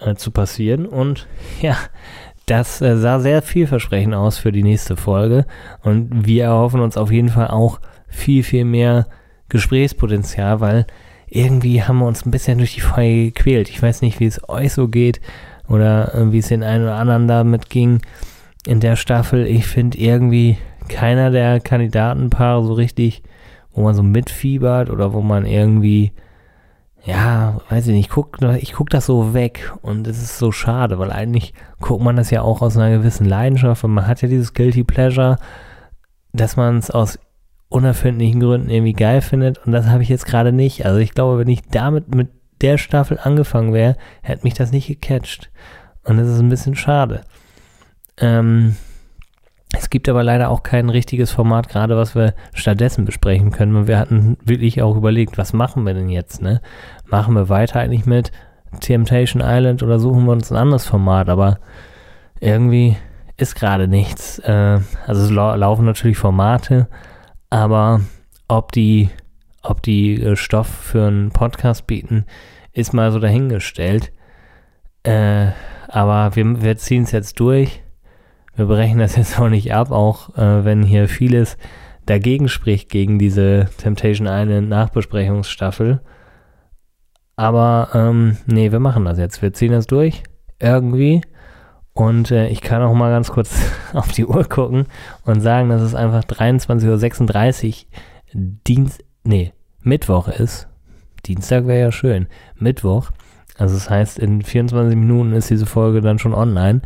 äh, 0.00 0.14
zu 0.14 0.30
passieren. 0.30 0.86
Und 0.86 1.26
ja, 1.62 1.76
das 2.46 2.80
äh, 2.80 2.96
sah 2.96 3.20
sehr 3.20 3.42
vielversprechend 3.42 4.14
aus 4.14 4.38
für 4.38 4.52
die 4.52 4.62
nächste 4.62 4.96
Folge. 4.96 5.46
Und 5.82 6.26
wir 6.26 6.44
erhoffen 6.44 6.80
uns 6.80 6.96
auf 6.96 7.10
jeden 7.10 7.28
Fall 7.28 7.48
auch 7.48 7.80
viel, 8.08 8.42
viel 8.42 8.64
mehr 8.64 9.06
Gesprächspotenzial, 9.48 10.60
weil 10.60 10.86
irgendwie 11.28 11.82
haben 11.82 11.98
wir 11.98 12.06
uns 12.06 12.24
ein 12.24 12.30
bisschen 12.30 12.58
durch 12.58 12.74
die 12.74 12.80
Folge 12.80 13.32
gequält. 13.32 13.68
Ich 13.68 13.82
weiß 13.82 14.02
nicht, 14.02 14.20
wie 14.20 14.26
es 14.26 14.48
euch 14.48 14.72
so 14.72 14.88
geht 14.88 15.20
oder 15.68 16.14
äh, 16.14 16.32
wie 16.32 16.38
es 16.38 16.48
den 16.48 16.62
einen 16.62 16.84
oder 16.84 16.96
anderen 16.96 17.26
damit 17.28 17.70
ging 17.70 18.00
in 18.66 18.80
der 18.80 18.96
Staffel. 18.96 19.46
Ich 19.46 19.66
finde 19.66 19.98
irgendwie 19.98 20.58
keiner 20.88 21.30
der 21.30 21.60
Kandidatenpaare 21.60 22.64
so 22.64 22.72
richtig 22.72 23.22
wo 23.76 23.82
man 23.82 23.94
so 23.94 24.02
mitfiebert 24.02 24.90
oder 24.90 25.12
wo 25.12 25.20
man 25.20 25.44
irgendwie, 25.44 26.12
ja, 27.04 27.60
weiß 27.68 27.86
ich 27.88 27.92
nicht, 27.92 28.10
guck, 28.10 28.38
ich 28.58 28.72
gucke 28.72 28.90
das 28.90 29.04
so 29.04 29.34
weg 29.34 29.72
und 29.82 30.06
es 30.08 30.20
ist 30.20 30.38
so 30.38 30.50
schade, 30.50 30.98
weil 30.98 31.12
eigentlich 31.12 31.52
guckt 31.80 32.02
man 32.02 32.16
das 32.16 32.30
ja 32.30 32.40
auch 32.40 32.62
aus 32.62 32.76
einer 32.76 32.96
gewissen 32.96 33.26
Leidenschaft 33.26 33.84
und 33.84 33.92
man 33.92 34.06
hat 34.06 34.22
ja 34.22 34.28
dieses 34.28 34.54
Guilty 34.54 34.82
Pleasure, 34.82 35.36
dass 36.32 36.56
man 36.56 36.78
es 36.78 36.90
aus 36.90 37.18
unerfindlichen 37.68 38.40
Gründen 38.40 38.70
irgendwie 38.70 38.92
geil 38.92 39.20
findet 39.20 39.58
und 39.66 39.72
das 39.72 39.86
habe 39.86 40.02
ich 40.02 40.08
jetzt 40.08 40.26
gerade 40.26 40.52
nicht. 40.52 40.86
Also 40.86 40.98
ich 40.98 41.12
glaube, 41.12 41.38
wenn 41.38 41.48
ich 41.48 41.62
damit 41.62 42.14
mit 42.14 42.28
der 42.60 42.78
Staffel 42.78 43.18
angefangen 43.22 43.72
wäre, 43.72 43.96
hätte 44.22 44.44
mich 44.44 44.54
das 44.54 44.72
nicht 44.72 44.86
gecatcht. 44.86 45.50
Und 46.04 46.18
das 46.18 46.28
ist 46.28 46.40
ein 46.40 46.48
bisschen 46.48 46.76
schade. 46.76 47.22
Ähm, 48.18 48.76
es 49.76 49.90
gibt 49.90 50.08
aber 50.08 50.22
leider 50.22 50.48
auch 50.48 50.62
kein 50.62 50.88
richtiges 50.88 51.30
Format, 51.32 51.68
gerade 51.68 51.96
was 51.96 52.14
wir 52.14 52.34
stattdessen 52.54 53.04
besprechen 53.04 53.50
können. 53.50 53.76
Und 53.76 53.88
wir 53.88 53.98
hatten 53.98 54.38
wirklich 54.44 54.80
auch 54.80 54.96
überlegt, 54.96 55.36
was 55.36 55.52
machen 55.52 55.84
wir 55.84 55.94
denn 55.94 56.08
jetzt? 56.08 56.40
Ne? 56.40 56.60
Machen 57.04 57.34
wir 57.34 57.48
weiter 57.48 57.80
eigentlich 57.80 58.06
mit 58.06 58.32
Temptation 58.80 59.42
Island 59.44 59.82
oder 59.82 59.98
suchen 59.98 60.24
wir 60.24 60.32
uns 60.32 60.50
ein 60.50 60.56
anderes 60.56 60.86
Format? 60.86 61.28
Aber 61.28 61.58
irgendwie 62.40 62.96
ist 63.36 63.54
gerade 63.54 63.88
nichts. 63.88 64.38
Äh, 64.38 64.80
also 65.06 65.24
es 65.24 65.30
laufen 65.30 65.84
natürlich 65.84 66.16
Formate, 66.16 66.88
aber 67.56 68.00
ob 68.48 68.72
die, 68.72 69.10
ob 69.62 69.82
die 69.82 70.22
äh, 70.22 70.36
Stoff 70.36 70.68
für 70.68 71.06
einen 71.06 71.30
Podcast 71.30 71.86
bieten, 71.86 72.24
ist 72.72 72.92
mal 72.92 73.12
so 73.12 73.18
dahingestellt. 73.18 74.12
Äh, 75.02 75.48
aber 75.88 76.36
wir, 76.36 76.62
wir 76.62 76.76
ziehen 76.76 77.04
es 77.04 77.12
jetzt 77.12 77.40
durch 77.40 77.80
wir 78.56 78.66
brechen 78.66 78.98
das 78.98 79.16
jetzt 79.16 79.38
auch 79.38 79.48
nicht 79.48 79.72
ab, 79.72 79.90
auch 79.90 80.36
äh, 80.36 80.64
wenn 80.64 80.82
hier 80.82 81.08
vieles 81.08 81.56
dagegen 82.06 82.48
spricht, 82.48 82.88
gegen 82.88 83.18
diese 83.18 83.68
Temptation 83.78 84.26
Island 84.28 84.68
Nachbesprechungsstaffel. 84.68 86.00
Aber 87.36 87.90
ähm, 87.92 88.38
nee, 88.46 88.72
wir 88.72 88.80
machen 88.80 89.04
das 89.04 89.18
jetzt. 89.18 89.42
Wir 89.42 89.52
ziehen 89.52 89.72
das 89.72 89.86
durch. 89.86 90.22
Irgendwie. 90.58 91.20
Und 91.96 92.30
äh, 92.30 92.48
ich 92.48 92.60
kann 92.60 92.82
auch 92.82 92.92
mal 92.92 93.10
ganz 93.10 93.32
kurz 93.32 93.58
auf 93.94 94.12
die 94.12 94.26
Uhr 94.26 94.44
gucken 94.44 94.84
und 95.24 95.40
sagen, 95.40 95.70
dass 95.70 95.80
es 95.80 95.94
einfach 95.94 96.24
23.36 96.24 97.84
Uhr 97.84 97.90
Dienst, 98.34 99.02
nee, 99.24 99.54
Mittwoch 99.80 100.28
ist. 100.28 100.68
Dienstag 101.24 101.66
wäre 101.66 101.80
ja 101.80 101.92
schön. 101.92 102.26
Mittwoch. 102.58 103.12
Also 103.56 103.74
das 103.74 103.88
heißt, 103.88 104.18
in 104.18 104.42
24 104.42 104.94
Minuten 104.94 105.32
ist 105.32 105.48
diese 105.48 105.64
Folge 105.64 106.02
dann 106.02 106.18
schon 106.18 106.34
online. 106.34 106.82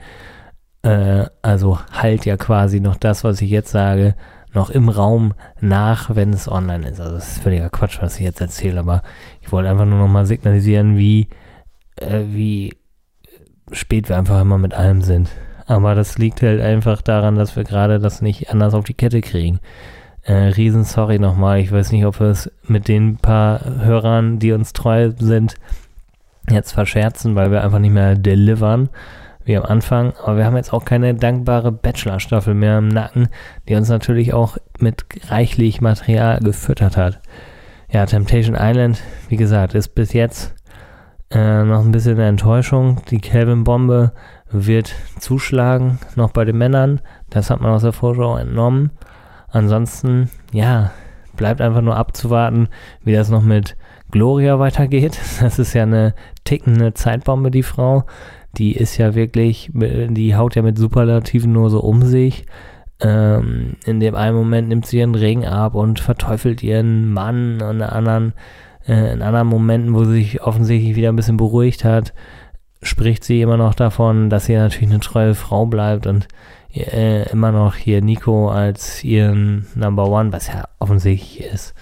Äh, 0.83 1.27
also 1.43 1.81
halt 1.91 2.25
ja 2.25 2.37
quasi 2.37 2.79
noch 2.79 2.97
das, 2.97 3.25
was 3.25 3.43
ich 3.43 3.51
jetzt 3.51 3.73
sage, 3.73 4.15
noch 4.53 4.71
im 4.71 4.89
Raum 4.89 5.35
nach, 5.61 6.15
wenn 6.15 6.33
es 6.33 6.49
online 6.49 6.89
ist. 6.89 7.01
Also 7.01 7.15
das 7.15 7.33
ist 7.33 7.43
völliger 7.43 7.69
Quatsch, 7.69 8.01
was 8.01 8.15
ich 8.15 8.23
jetzt 8.23 8.41
erzähle, 8.41 8.79
aber 8.79 9.03
ich 9.41 9.51
wollte 9.51 9.71
einfach 9.71 9.87
nur 9.87 9.99
noch 9.99 10.09
mal 10.09 10.27
signalisieren, 10.27 10.97
wie, 10.97 11.29
äh, 11.97 12.23
wie 12.29 12.80
spät 13.73 14.09
wir 14.09 14.17
einfach 14.17 14.41
immer 14.41 14.59
mit 14.59 14.75
allem 14.75 15.03
sind. 15.03 15.31
Aber 15.67 15.95
das 15.95 16.19
liegt 16.19 16.43
halt 16.43 16.61
einfach 16.61 17.01
daran, 17.01 17.37
dass 17.37 17.55
wir 17.55 17.65
gerade 17.65 18.01
das 18.01 18.23
nicht 18.23 18.51
anders 18.51 18.75
auf 18.75 18.85
die 18.85 18.95
Kette 18.95 19.21
kriegen. 19.21 19.61
Äh, 20.23 20.33
riesen 20.33 20.85
sorry 20.85 21.19
nochmal. 21.19 21.61
Ich 21.61 21.73
weiß 21.73 21.93
nicht, 21.93 22.05
ob 22.05 22.21
wir 22.21 22.27
es 22.27 22.51
mit 22.67 22.89
den 22.89 23.17
paar 23.17 23.61
Hörern, 23.65 24.39
die 24.39 24.53
uns 24.53 24.73
treu 24.73 25.13
sind, 25.19 25.55
jetzt 26.51 26.73
verscherzen, 26.73 27.37
weil 27.37 27.51
wir 27.51 27.63
einfach 27.63 27.79
nicht 27.79 27.93
mehr 27.93 28.17
delivern 28.17 28.89
wie 29.45 29.57
am 29.57 29.65
Anfang. 29.65 30.13
Aber 30.23 30.37
wir 30.37 30.45
haben 30.45 30.57
jetzt 30.57 30.73
auch 30.73 30.85
keine 30.85 31.15
dankbare 31.15 31.73
Bachelor-Staffel 31.73 32.55
mehr 32.55 32.79
im 32.79 32.89
Nacken, 32.89 33.29
die 33.69 33.75
uns 33.75 33.89
natürlich 33.89 34.35
auch 34.35 34.59
mit 34.79 35.07
reichlich 35.29 35.81
Material 35.81 36.41
gefüttert 36.41 36.97
hat. 36.97 37.21
Ja, 37.91 38.07
Temptation 38.07 38.57
Island, 38.59 39.01
wie 39.29 39.37
gesagt, 39.37 39.75
ist 39.75 39.95
bis 39.95 40.13
jetzt 40.13 40.55
äh, 41.31 41.65
noch 41.65 41.85
ein 41.85 41.93
bisschen 41.93 42.19
Enttäuschung. 42.19 43.03
Die 43.11 43.21
Calvin-Bombe 43.21 44.13
wird 44.51 44.95
zuschlagen, 45.19 45.99
noch 46.17 46.33
bei 46.33 46.45
den 46.45 46.59
Männern. 46.59 47.01
Das 47.29 47.51
hat 47.51 47.61
man 47.61 47.73
aus 47.73 47.83
der 47.83 47.93
Vorschau 47.93 48.37
entnommen. 48.37 48.91
Ansonsten, 49.49 50.31
ja, 50.53 50.93
bleibt 51.37 51.61
einfach 51.61 51.83
nur 51.83 51.97
abzuwarten, 51.97 52.69
wie 53.05 53.13
das 53.13 53.31
noch 53.31 53.43
mit 53.43 53.77
Gloria 54.11 54.59
weitergeht. 54.59 55.19
Das 55.41 55.59
ist 55.59 55.75
ja 55.75 55.85
eine 55.85 56.15
tickende 56.45 56.95
Zeitbombe, 56.95 57.51
die 57.51 57.63
Frau 57.63 58.05
die 58.57 58.73
ist 58.73 58.97
ja 58.97 59.15
wirklich, 59.15 59.71
die 59.73 60.37
haut 60.37 60.55
ja 60.55 60.63
mit 60.63 60.79
Superlativen 60.79 61.53
nur 61.53 61.71
so 61.71 61.81
um 61.81 62.03
sich. 62.03 62.47
Ähm, 63.01 63.77
in 63.87 64.01
dem 64.01 64.15
einen 64.15 64.37
Moment 64.37 64.69
nimmt 64.69 64.87
sie 64.87 64.99
ihren 64.99 65.15
Ring 65.15 65.47
ab 65.47 65.75
und 65.75 66.01
verteufelt 66.01 66.63
ihren 66.63 67.13
Mann 67.13 67.63
und 67.63 67.77
in 67.77 67.83
anderen, 67.83 68.35
äh, 68.87 69.13
in 69.13 69.23
anderen 69.23 69.49
Momenten, 69.49 69.95
wo 69.95 70.05
sie 70.05 70.15
sich 70.15 70.43
offensichtlich 70.43 70.97
wieder 70.97 71.09
ein 71.11 71.17
bisschen 71.17 71.37
beruhigt 71.37 71.85
hat, 71.85 72.13
spricht 72.83 73.25
sie 73.25 73.43
immer 73.43 73.57
noch 73.57 73.75
davon, 73.75 74.31
dass 74.31 74.47
sie 74.47 74.57
natürlich 74.57 74.91
eine 74.91 75.01
treue 75.01 75.35
Frau 75.35 75.67
bleibt 75.67 76.07
und 76.07 76.29
äh, 76.73 77.29
immer 77.31 77.53
noch 77.53 77.75
hier 77.75 78.01
Nico 78.03 78.49
als 78.49 79.05
ihren 79.05 79.67
Number 79.75 80.09
One, 80.09 80.33
was 80.33 80.49
ja 80.49 80.65
offensichtlich 80.79 81.45
ist. 81.45 81.75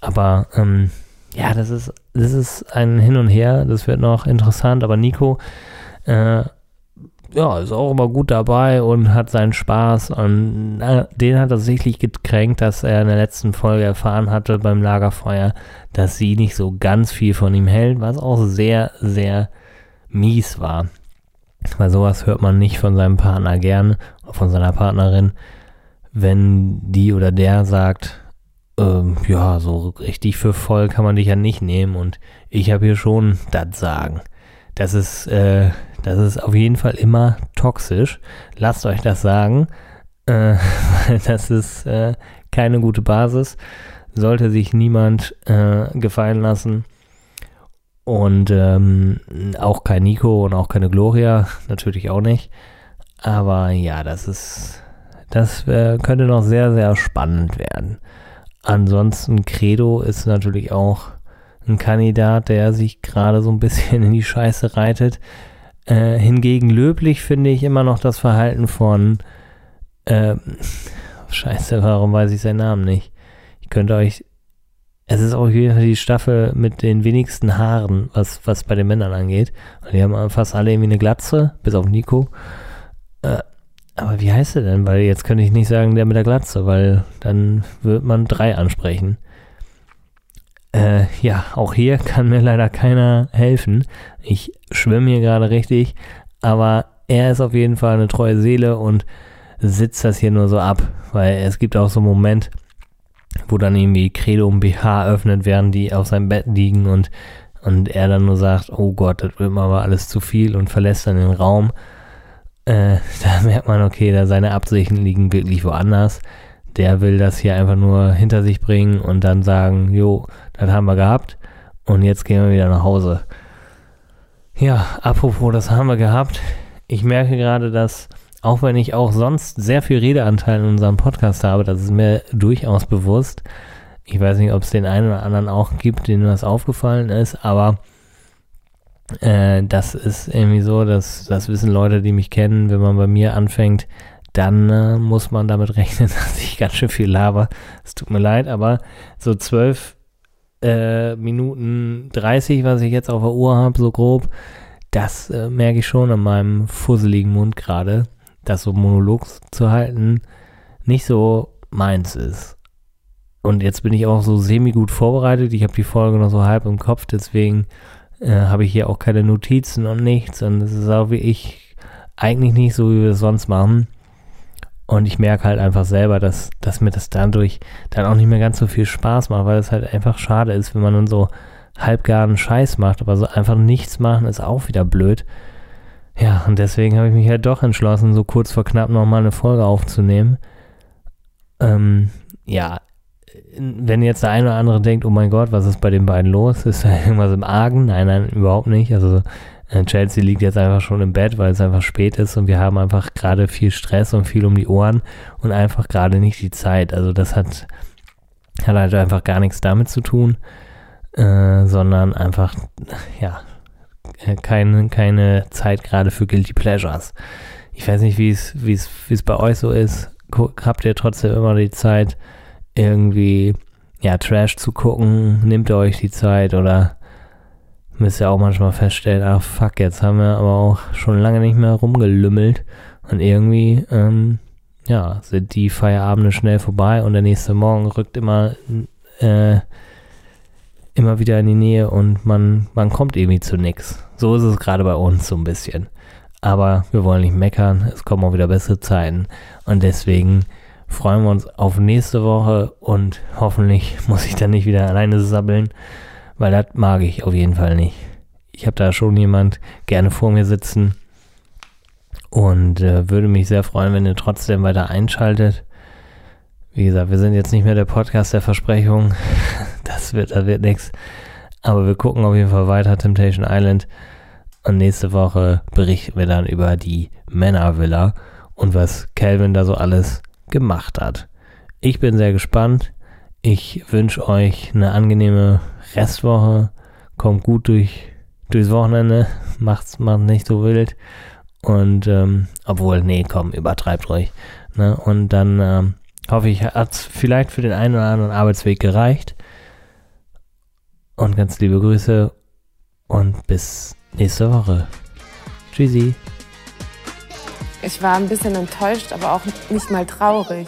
Aber 0.00 0.46
ähm, 0.54 0.90
ja, 1.34 1.52
das 1.52 1.70
ist, 1.70 1.92
das 2.14 2.32
ist 2.32 2.74
ein 2.74 2.98
Hin 2.98 3.16
und 3.16 3.28
Her, 3.28 3.64
das 3.64 3.86
wird 3.86 4.00
noch 4.00 4.26
interessant, 4.26 4.84
aber 4.84 4.96
Nico 4.96 5.38
äh, 6.04 6.44
ja, 7.32 7.58
ist 7.58 7.72
auch 7.72 7.90
immer 7.90 8.08
gut 8.08 8.30
dabei 8.30 8.82
und 8.82 9.12
hat 9.12 9.30
seinen 9.30 9.52
Spaß. 9.52 10.10
Und 10.10 10.78
na, 10.78 11.08
den 11.16 11.38
hat 11.38 11.50
er 11.50 11.58
sicherlich 11.58 11.98
gekränkt, 11.98 12.60
dass 12.60 12.82
er 12.82 13.02
in 13.02 13.08
der 13.08 13.16
letzten 13.16 13.52
Folge 13.52 13.84
erfahren 13.84 14.30
hatte 14.30 14.58
beim 14.58 14.82
Lagerfeuer, 14.82 15.54
dass 15.92 16.16
sie 16.16 16.36
nicht 16.36 16.56
so 16.56 16.74
ganz 16.78 17.12
viel 17.12 17.34
von 17.34 17.54
ihm 17.54 17.66
hält, 17.66 18.00
was 18.00 18.18
auch 18.18 18.44
sehr, 18.44 18.92
sehr 19.00 19.50
mies 20.08 20.60
war. 20.60 20.86
Weil 21.78 21.90
sowas 21.90 22.26
hört 22.26 22.42
man 22.42 22.58
nicht 22.58 22.78
von 22.78 22.96
seinem 22.96 23.16
Partner 23.16 23.58
gern, 23.58 23.96
von 24.30 24.48
seiner 24.48 24.72
Partnerin, 24.72 25.32
wenn 26.12 26.80
die 26.82 27.12
oder 27.12 27.32
der 27.32 27.64
sagt, 27.64 28.20
ähm, 28.78 29.16
ja, 29.26 29.58
so 29.58 29.88
richtig 29.98 30.36
für 30.36 30.52
voll 30.52 30.88
kann 30.88 31.04
man 31.04 31.16
dich 31.16 31.26
ja 31.26 31.36
nicht 31.36 31.62
nehmen 31.62 31.96
und 31.96 32.20
ich 32.50 32.70
habe 32.70 32.86
hier 32.86 32.96
schon 32.96 33.38
das 33.50 33.78
Sagen. 33.78 34.20
Das 34.74 34.94
ist, 34.94 35.26
äh, 35.26 35.70
das 36.06 36.18
ist 36.18 36.40
auf 36.40 36.54
jeden 36.54 36.76
Fall 36.76 36.94
immer 36.94 37.36
toxisch. 37.56 38.20
Lasst 38.56 38.86
euch 38.86 39.00
das 39.00 39.22
sagen. 39.22 39.66
Äh, 40.26 40.54
das 41.26 41.50
ist 41.50 41.84
äh, 41.84 42.14
keine 42.52 42.78
gute 42.80 43.02
Basis. 43.02 43.56
Sollte 44.14 44.50
sich 44.50 44.72
niemand 44.72 45.34
äh, 45.46 45.86
gefallen 45.98 46.42
lassen. 46.42 46.84
Und 48.04 48.52
ähm, 48.52 49.18
auch 49.58 49.82
kein 49.82 50.04
Nico 50.04 50.44
und 50.44 50.54
auch 50.54 50.68
keine 50.68 50.90
Gloria, 50.90 51.48
natürlich 51.68 52.08
auch 52.08 52.20
nicht. 52.20 52.52
Aber 53.20 53.70
ja, 53.70 54.04
das 54.04 54.28
ist, 54.28 54.84
das 55.30 55.66
äh, 55.66 55.98
könnte 56.00 56.26
noch 56.26 56.42
sehr, 56.42 56.72
sehr 56.72 56.94
spannend 56.94 57.58
werden. 57.58 57.98
Ansonsten 58.62 59.44
Credo 59.44 60.02
ist 60.02 60.24
natürlich 60.26 60.70
auch 60.70 61.08
ein 61.66 61.78
Kandidat, 61.78 62.48
der 62.48 62.72
sich 62.72 63.02
gerade 63.02 63.42
so 63.42 63.50
ein 63.50 63.58
bisschen 63.58 64.04
in 64.04 64.12
die 64.12 64.22
Scheiße 64.22 64.76
reitet. 64.76 65.18
Äh, 65.86 66.18
hingegen 66.18 66.70
löblich 66.70 67.22
finde 67.22 67.50
ich 67.50 67.62
immer 67.62 67.84
noch 67.84 67.98
das 67.98 68.18
Verhalten 68.18 68.68
von 68.68 69.18
äh, 70.04 70.36
Scheiße, 71.28 71.82
warum 71.82 72.12
weiß 72.12 72.32
ich 72.32 72.40
seinen 72.40 72.56
Namen 72.56 72.84
nicht? 72.84 73.12
Ich 73.60 73.70
könnte 73.70 73.94
euch 73.94 74.24
es 75.08 75.20
ist 75.20 75.34
auch 75.34 75.48
jeden 75.48 75.74
Fall 75.74 75.84
die 75.84 75.96
Staffel 75.96 76.52
mit 76.54 76.82
den 76.82 77.04
wenigsten 77.04 77.56
Haaren, 77.56 78.10
was, 78.12 78.40
was 78.44 78.64
bei 78.64 78.74
den 78.74 78.88
Männern 78.88 79.12
angeht. 79.12 79.52
Und 79.84 79.92
die 79.92 80.02
haben 80.02 80.30
fast 80.30 80.54
alle 80.56 80.72
irgendwie 80.72 80.88
eine 80.88 80.98
Glatze, 80.98 81.54
bis 81.62 81.76
auf 81.76 81.86
Nico. 81.86 82.28
Äh, 83.22 83.38
aber 83.94 84.20
wie 84.20 84.32
heißt 84.32 84.56
er 84.56 84.62
denn? 84.62 84.86
Weil 84.86 85.02
jetzt 85.02 85.22
könnte 85.24 85.44
ich 85.44 85.52
nicht 85.52 85.68
sagen, 85.68 85.94
der 85.94 86.06
mit 86.06 86.16
der 86.16 86.24
Glatze, 86.24 86.66
weil 86.66 87.04
dann 87.20 87.64
wird 87.82 88.02
man 88.02 88.24
drei 88.24 88.56
ansprechen. 88.56 89.16
Äh, 90.76 91.06
ja, 91.22 91.46
auch 91.54 91.72
hier 91.72 91.96
kann 91.96 92.28
mir 92.28 92.42
leider 92.42 92.68
keiner 92.68 93.28
helfen. 93.32 93.86
Ich 94.20 94.52
schwimme 94.70 95.10
hier 95.10 95.20
gerade 95.20 95.48
richtig, 95.48 95.94
aber 96.42 96.84
er 97.08 97.30
ist 97.30 97.40
auf 97.40 97.54
jeden 97.54 97.76
Fall 97.76 97.94
eine 97.94 98.08
treue 98.08 98.38
Seele 98.38 98.76
und 98.76 99.06
sitzt 99.58 100.04
das 100.04 100.18
hier 100.18 100.30
nur 100.30 100.48
so 100.48 100.58
ab, 100.58 100.82
weil 101.12 101.36
es 101.38 101.58
gibt 101.58 101.78
auch 101.78 101.88
so 101.88 102.00
einen 102.00 102.08
Moment, 102.08 102.50
wo 103.48 103.56
dann 103.56 103.74
irgendwie 103.74 104.10
Credo 104.10 104.46
und 104.48 104.60
BH 104.60 105.06
öffnet, 105.06 105.46
während 105.46 105.74
die 105.74 105.94
auf 105.94 106.08
seinem 106.08 106.28
Bett 106.28 106.44
liegen 106.46 106.84
und, 106.84 107.10
und 107.62 107.88
er 107.88 108.08
dann 108.08 108.26
nur 108.26 108.36
sagt, 108.36 108.70
oh 108.70 108.92
Gott, 108.92 109.22
das 109.22 109.38
wird 109.38 109.52
mir 109.52 109.62
aber 109.62 109.80
alles 109.80 110.08
zu 110.10 110.20
viel 110.20 110.56
und 110.56 110.68
verlässt 110.68 111.06
dann 111.06 111.16
den 111.16 111.30
Raum. 111.30 111.72
Äh, 112.66 112.98
da 113.22 113.40
merkt 113.44 113.66
man, 113.66 113.80
okay, 113.80 114.12
da 114.12 114.26
seine 114.26 114.50
Absichten 114.50 114.96
liegen 114.96 115.32
wirklich 115.32 115.64
woanders. 115.64 116.20
Der 116.76 117.00
will 117.00 117.18
das 117.18 117.38
hier 117.38 117.54
einfach 117.54 117.76
nur 117.76 118.12
hinter 118.12 118.42
sich 118.42 118.60
bringen 118.60 119.00
und 119.00 119.24
dann 119.24 119.42
sagen, 119.42 119.92
jo, 119.92 120.26
das 120.52 120.70
haben 120.70 120.84
wir 120.84 120.96
gehabt 120.96 121.38
und 121.84 122.02
jetzt 122.02 122.24
gehen 122.24 122.42
wir 122.42 122.52
wieder 122.52 122.68
nach 122.68 122.82
Hause. 122.82 123.22
Ja, 124.58 124.86
apropos, 125.02 125.52
das 125.52 125.70
haben 125.70 125.86
wir 125.86 125.96
gehabt. 125.96 126.40
Ich 126.86 127.04
merke 127.04 127.36
gerade, 127.36 127.70
dass 127.70 128.08
auch 128.42 128.62
wenn 128.62 128.76
ich 128.76 128.94
auch 128.94 129.12
sonst 129.12 129.60
sehr 129.60 129.82
viel 129.82 129.98
Redeanteil 129.98 130.60
in 130.60 130.66
unserem 130.66 130.96
Podcast 130.96 131.44
habe, 131.44 131.64
das 131.64 131.80
ist 131.80 131.90
mir 131.90 132.22
durchaus 132.32 132.86
bewusst. 132.86 133.42
Ich 134.04 134.20
weiß 134.20 134.38
nicht, 134.38 134.52
ob 134.52 134.62
es 134.62 134.70
den 134.70 134.86
einen 134.86 135.08
oder 135.08 135.22
anderen 135.22 135.48
auch 135.48 135.78
gibt, 135.78 136.06
denen 136.06 136.24
das 136.24 136.44
aufgefallen 136.44 137.08
ist, 137.08 137.44
aber 137.44 137.78
äh, 139.20 139.62
das 139.64 139.94
ist 139.94 140.28
irgendwie 140.28 140.60
so, 140.60 140.84
dass 140.84 141.26
das 141.26 141.48
wissen 141.48 141.70
Leute, 141.70 142.02
die 142.02 142.12
mich 142.12 142.30
kennen, 142.30 142.70
wenn 142.70 142.80
man 142.80 142.96
bei 142.96 143.06
mir 143.06 143.34
anfängt, 143.34 143.88
dann 144.36 144.70
äh, 144.70 144.98
muss 144.98 145.30
man 145.30 145.48
damit 145.48 145.76
rechnen, 145.76 146.08
dass 146.14 146.40
ich 146.40 146.58
ganz 146.58 146.74
schön 146.74 146.88
viel 146.88 147.10
laber. 147.10 147.48
Es 147.84 147.94
tut 147.94 148.10
mir 148.10 148.18
leid, 148.18 148.48
aber 148.48 148.80
so 149.18 149.34
zwölf 149.34 149.96
äh, 150.62 151.16
Minuten 151.16 152.08
30, 152.12 152.64
was 152.64 152.80
ich 152.80 152.92
jetzt 152.92 153.10
auf 153.10 153.22
der 153.22 153.32
Uhr 153.32 153.56
habe, 153.56 153.78
so 153.78 153.92
grob, 153.92 154.28
das 154.90 155.30
äh, 155.30 155.50
merke 155.50 155.80
ich 155.80 155.86
schon 155.86 156.10
an 156.10 156.20
meinem 156.20 156.68
fusseligen 156.68 157.32
Mund 157.32 157.56
gerade 157.56 158.04
dass 158.48 158.62
so 158.62 158.72
Monolog 158.72 159.26
zu 159.50 159.70
halten 159.70 160.22
nicht 160.84 161.04
so 161.04 161.52
meins 161.70 162.16
ist. 162.16 162.56
Und 163.42 163.62
jetzt 163.62 163.82
bin 163.82 163.92
ich 163.92 164.06
auch 164.06 164.22
so 164.22 164.36
semi-gut 164.36 164.90
vorbereitet. 164.90 165.52
Ich 165.52 165.62
habe 165.62 165.72
die 165.72 165.84
Folge 165.84 166.18
noch 166.18 166.30
so 166.30 166.44
halb 166.44 166.64
im 166.64 166.78
Kopf, 166.78 167.06
deswegen 167.06 167.66
äh, 168.20 168.30
habe 168.30 168.64
ich 168.64 168.72
hier 168.72 168.88
auch 168.88 168.98
keine 168.98 169.22
Notizen 169.22 169.86
und 169.86 170.02
nichts. 170.02 170.42
Und 170.42 170.62
es 170.62 170.72
ist 170.72 170.88
auch 170.88 171.10
wie 171.10 171.16
ich 171.16 171.76
eigentlich 172.16 172.54
nicht 172.54 172.74
so, 172.74 172.90
wie 172.90 173.02
wir 173.02 173.10
es 173.10 173.18
sonst 173.18 173.48
machen. 173.48 173.88
Und 174.86 175.06
ich 175.06 175.18
merke 175.18 175.44
halt 175.44 175.58
einfach 175.58 175.84
selber, 175.84 176.20
dass, 176.20 176.50
dass 176.60 176.80
mir 176.80 176.90
das 176.90 177.10
dadurch 177.10 177.58
dann 177.90 178.06
auch 178.06 178.14
nicht 178.14 178.28
mehr 178.28 178.38
ganz 178.38 178.58
so 178.58 178.66
viel 178.66 178.86
Spaß 178.86 179.30
macht, 179.30 179.44
weil 179.44 179.58
es 179.58 179.72
halt 179.72 179.92
einfach 179.92 180.18
schade 180.18 180.52
ist, 180.52 180.74
wenn 180.74 180.82
man 180.82 180.94
dann 180.94 181.06
so 181.08 181.28
halbgaren 181.76 182.36
Scheiß 182.36 182.78
macht, 182.78 183.00
aber 183.00 183.16
so 183.16 183.26
einfach 183.26 183.56
nichts 183.56 183.98
machen 183.98 184.26
ist 184.26 184.40
auch 184.40 184.68
wieder 184.68 184.84
blöd. 184.84 185.24
Ja, 186.18 186.44
und 186.46 186.58
deswegen 186.58 186.96
habe 186.96 187.08
ich 187.08 187.14
mich 187.14 187.28
halt 187.28 187.44
doch 187.44 187.62
entschlossen, 187.62 188.14
so 188.14 188.24
kurz 188.24 188.52
vor 188.52 188.64
knapp 188.64 188.88
nochmal 188.88 189.20
eine 189.20 189.32
Folge 189.32 189.64
aufzunehmen. 189.64 190.38
Ähm, 191.60 192.10
ja, 192.46 192.80
wenn 193.58 194.02
jetzt 194.02 194.22
der 194.22 194.30
eine 194.30 194.48
oder 194.48 194.56
andere 194.56 194.80
denkt, 194.80 195.04
oh 195.04 195.10
mein 195.10 195.30
Gott, 195.30 195.52
was 195.52 195.66
ist 195.66 195.80
bei 195.80 195.90
den 195.90 196.06
beiden 196.06 196.30
los? 196.30 196.64
Ist 196.64 196.84
da 196.84 196.96
irgendwas 196.96 197.32
im 197.32 197.44
Argen? 197.44 197.86
Nein, 197.86 198.06
nein, 198.06 198.28
überhaupt 198.30 198.66
nicht. 198.66 198.94
Also 198.94 199.22
Chelsea 199.84 200.22
liegt 200.22 200.42
jetzt 200.42 200.56
einfach 200.56 200.80
schon 200.80 201.00
im 201.00 201.12
Bett, 201.12 201.38
weil 201.38 201.50
es 201.50 201.60
einfach 201.60 201.82
spät 201.82 202.18
ist 202.18 202.36
und 202.36 202.46
wir 202.46 202.58
haben 202.58 202.78
einfach 202.78 203.14
gerade 203.14 203.48
viel 203.48 203.70
Stress 203.70 204.14
und 204.14 204.24
viel 204.24 204.44
um 204.44 204.54
die 204.54 204.68
Ohren 204.68 205.02
und 205.38 205.50
einfach 205.50 205.88
gerade 205.88 206.20
nicht 206.20 206.40
die 206.40 206.50
Zeit. 206.50 206.94
Also 206.94 207.12
das 207.12 207.34
hat, 207.34 207.66
hat 208.64 208.76
halt 208.76 208.94
einfach 208.94 209.24
gar 209.24 209.40
nichts 209.40 209.60
damit 209.60 209.88
zu 209.88 210.00
tun, 210.00 210.36
äh, 211.14 211.66
sondern 211.66 212.14
einfach, 212.14 212.54
ja, 213.20 213.40
äh, 214.24 214.36
keine, 214.36 214.88
keine 214.88 215.46
Zeit 215.50 215.82
gerade 215.82 216.12
für 216.12 216.26
Guilty 216.26 216.52
Pleasures. 216.52 217.12
Ich 217.72 217.86
weiß 217.86 218.00
nicht, 218.02 218.18
wie 218.18 218.30
es 218.30 219.22
bei 219.24 219.36
euch 219.36 219.58
so 219.58 219.70
ist. 219.70 220.10
Habt 220.64 220.84
ihr 220.84 220.94
trotzdem 220.94 221.34
immer 221.34 221.54
die 221.54 221.70
Zeit, 221.70 222.16
irgendwie, 222.74 223.54
ja, 224.00 224.16
Trash 224.16 224.56
zu 224.56 224.72
gucken? 224.72 225.40
Nehmt 225.46 225.70
ihr 225.70 225.76
euch 225.76 225.98
die 225.98 226.10
Zeit 226.10 226.54
oder 226.54 226.96
müsst 227.98 228.20
ihr 228.20 228.30
auch 228.30 228.38
manchmal 228.38 228.72
feststellen, 228.72 229.22
ach 229.22 229.42
fuck, 229.42 229.80
jetzt 229.80 230.02
haben 230.02 230.18
wir 230.18 230.36
aber 230.36 230.54
auch 230.54 230.78
schon 230.92 231.18
lange 231.18 231.40
nicht 231.40 231.56
mehr 231.56 231.72
rumgelümmelt 231.72 232.64
und 233.10 233.20
irgendwie, 233.20 233.84
ähm, 233.90 234.38
ja, 234.86 235.20
sind 235.22 235.54
die 235.54 235.70
Feierabende 235.70 236.32
schnell 236.32 236.58
vorbei 236.58 237.02
und 237.02 237.12
der 237.12 237.22
nächste 237.22 237.54
Morgen 237.54 237.86
rückt 237.86 238.16
immer, 238.16 238.54
äh, 239.20 239.60
immer 240.94 241.18
wieder 241.18 241.40
in 241.40 241.46
die 241.46 241.54
Nähe 241.54 241.90
und 241.90 242.24
man, 242.24 242.68
man 242.74 242.90
kommt 242.90 243.16
irgendwie 243.16 243.40
zu 243.40 243.56
nichts. 243.56 244.04
So 244.16 244.34
ist 244.36 244.42
es 244.42 244.58
gerade 244.58 244.84
bei 244.84 244.94
uns 244.94 245.26
so 245.26 245.36
ein 245.36 245.44
bisschen. 245.44 245.88
Aber 246.40 246.84
wir 246.92 247.04
wollen 247.04 247.22
nicht 247.22 247.34
meckern, 247.34 247.90
es 247.92 248.04
kommen 248.04 248.24
auch 248.24 248.32
wieder 248.32 248.48
bessere 248.48 248.78
Zeiten 248.78 249.26
und 249.64 249.82
deswegen 249.82 250.44
freuen 250.86 251.24
wir 251.24 251.30
uns 251.30 251.46
auf 251.46 251.78
nächste 251.78 252.22
Woche 252.22 252.72
und 252.80 253.20
hoffentlich 253.38 253.96
muss 254.08 254.26
ich 254.26 254.36
dann 254.36 254.50
nicht 254.50 254.66
wieder 254.66 254.86
alleine 254.86 255.20
sabbeln, 255.20 255.68
weil 256.38 256.52
das 256.52 256.66
mag 256.74 257.02
ich 257.02 257.24
auf 257.24 257.34
jeden 257.34 257.54
Fall 257.54 257.76
nicht. 257.76 257.96
Ich 258.52 258.66
habe 258.66 258.74
da 258.74 258.92
schon 258.92 259.16
jemand 259.16 259.60
gerne 259.86 260.10
vor 260.10 260.30
mir 260.30 260.44
sitzen 260.44 260.94
und 262.30 262.80
äh, 262.80 263.08
würde 263.10 263.28
mich 263.28 263.48
sehr 263.48 263.62
freuen, 263.62 263.92
wenn 263.92 264.06
ihr 264.06 264.14
trotzdem 264.14 264.62
weiter 264.62 264.90
einschaltet. 264.90 265.64
Wie 266.74 266.84
gesagt, 266.84 267.10
wir 267.10 267.18
sind 267.18 267.32
jetzt 267.32 267.52
nicht 267.52 267.64
mehr 267.64 267.74
der 267.74 267.84
Podcast 267.84 268.32
der 268.32 268.42
Versprechung. 268.42 269.14
Das 269.84 270.14
wird, 270.14 270.32
das 270.32 270.46
wird 270.46 270.62
nichts. 270.62 270.90
Aber 271.62 271.86
wir 271.86 271.94
gucken 271.94 272.24
auf 272.24 272.34
jeden 272.34 272.50
Fall 272.50 272.66
weiter 272.66 272.98
Temptation 272.98 273.46
Island. 273.48 273.86
Und 274.64 274.78
nächste 274.78 275.12
Woche 275.12 275.62
berichten 275.72 276.18
wir 276.18 276.26
dann 276.26 276.44
über 276.44 276.76
die 276.76 277.10
Männervilla 277.30 278.14
und 278.56 278.74
was 278.74 279.06
Calvin 279.14 279.54
da 279.54 279.64
so 279.64 279.74
alles 279.74 280.22
gemacht 280.50 281.00
hat. 281.00 281.28
Ich 281.80 282.00
bin 282.00 282.16
sehr 282.16 282.32
gespannt. 282.32 282.92
Ich 283.48 283.92
wünsche 283.92 284.28
euch 284.28 284.72
eine 284.74 284.90
angenehme 284.90 285.60
Restwoche. 285.94 286.72
Kommt 287.16 287.44
gut 287.44 287.68
durch, 287.68 288.08
durchs 288.50 288.70
Wochenende. 288.70 289.28
Macht's, 289.60 290.00
macht 290.00 290.22
nicht 290.22 290.48
so 290.48 290.64
wild. 290.64 290.96
Und 291.62 292.08
ähm, 292.08 292.48
obwohl, 292.64 293.04
nee, 293.04 293.22
komm, 293.22 293.52
übertreibt 293.52 294.10
ruhig. 294.10 294.32
Ne? 294.74 294.96
Und 294.96 295.28
dann 295.28 295.60
ähm, 295.60 295.94
hoffe 296.28 296.48
ich, 296.48 296.64
hat 296.64 296.92
es 296.92 297.04
vielleicht 297.04 297.52
für 297.52 297.62
den 297.62 297.70
einen 297.70 297.94
oder 297.94 298.06
anderen 298.06 298.32
Arbeitsweg 298.32 298.80
gereicht. 298.80 299.36
Und 301.14 301.36
ganz 301.36 301.60
liebe 301.60 301.78
Grüße 301.78 302.32
und 303.06 303.46
bis 303.46 303.94
nächste 304.14 304.52
Woche. 304.52 304.88
Tschüssi. 305.70 306.16
Ich 307.80 308.02
war 308.02 308.16
ein 308.16 308.28
bisschen 308.28 308.56
enttäuscht, 308.56 309.12
aber 309.12 309.34
auch 309.34 309.42
nicht 309.70 309.88
mal 309.92 310.04
traurig. 310.04 310.66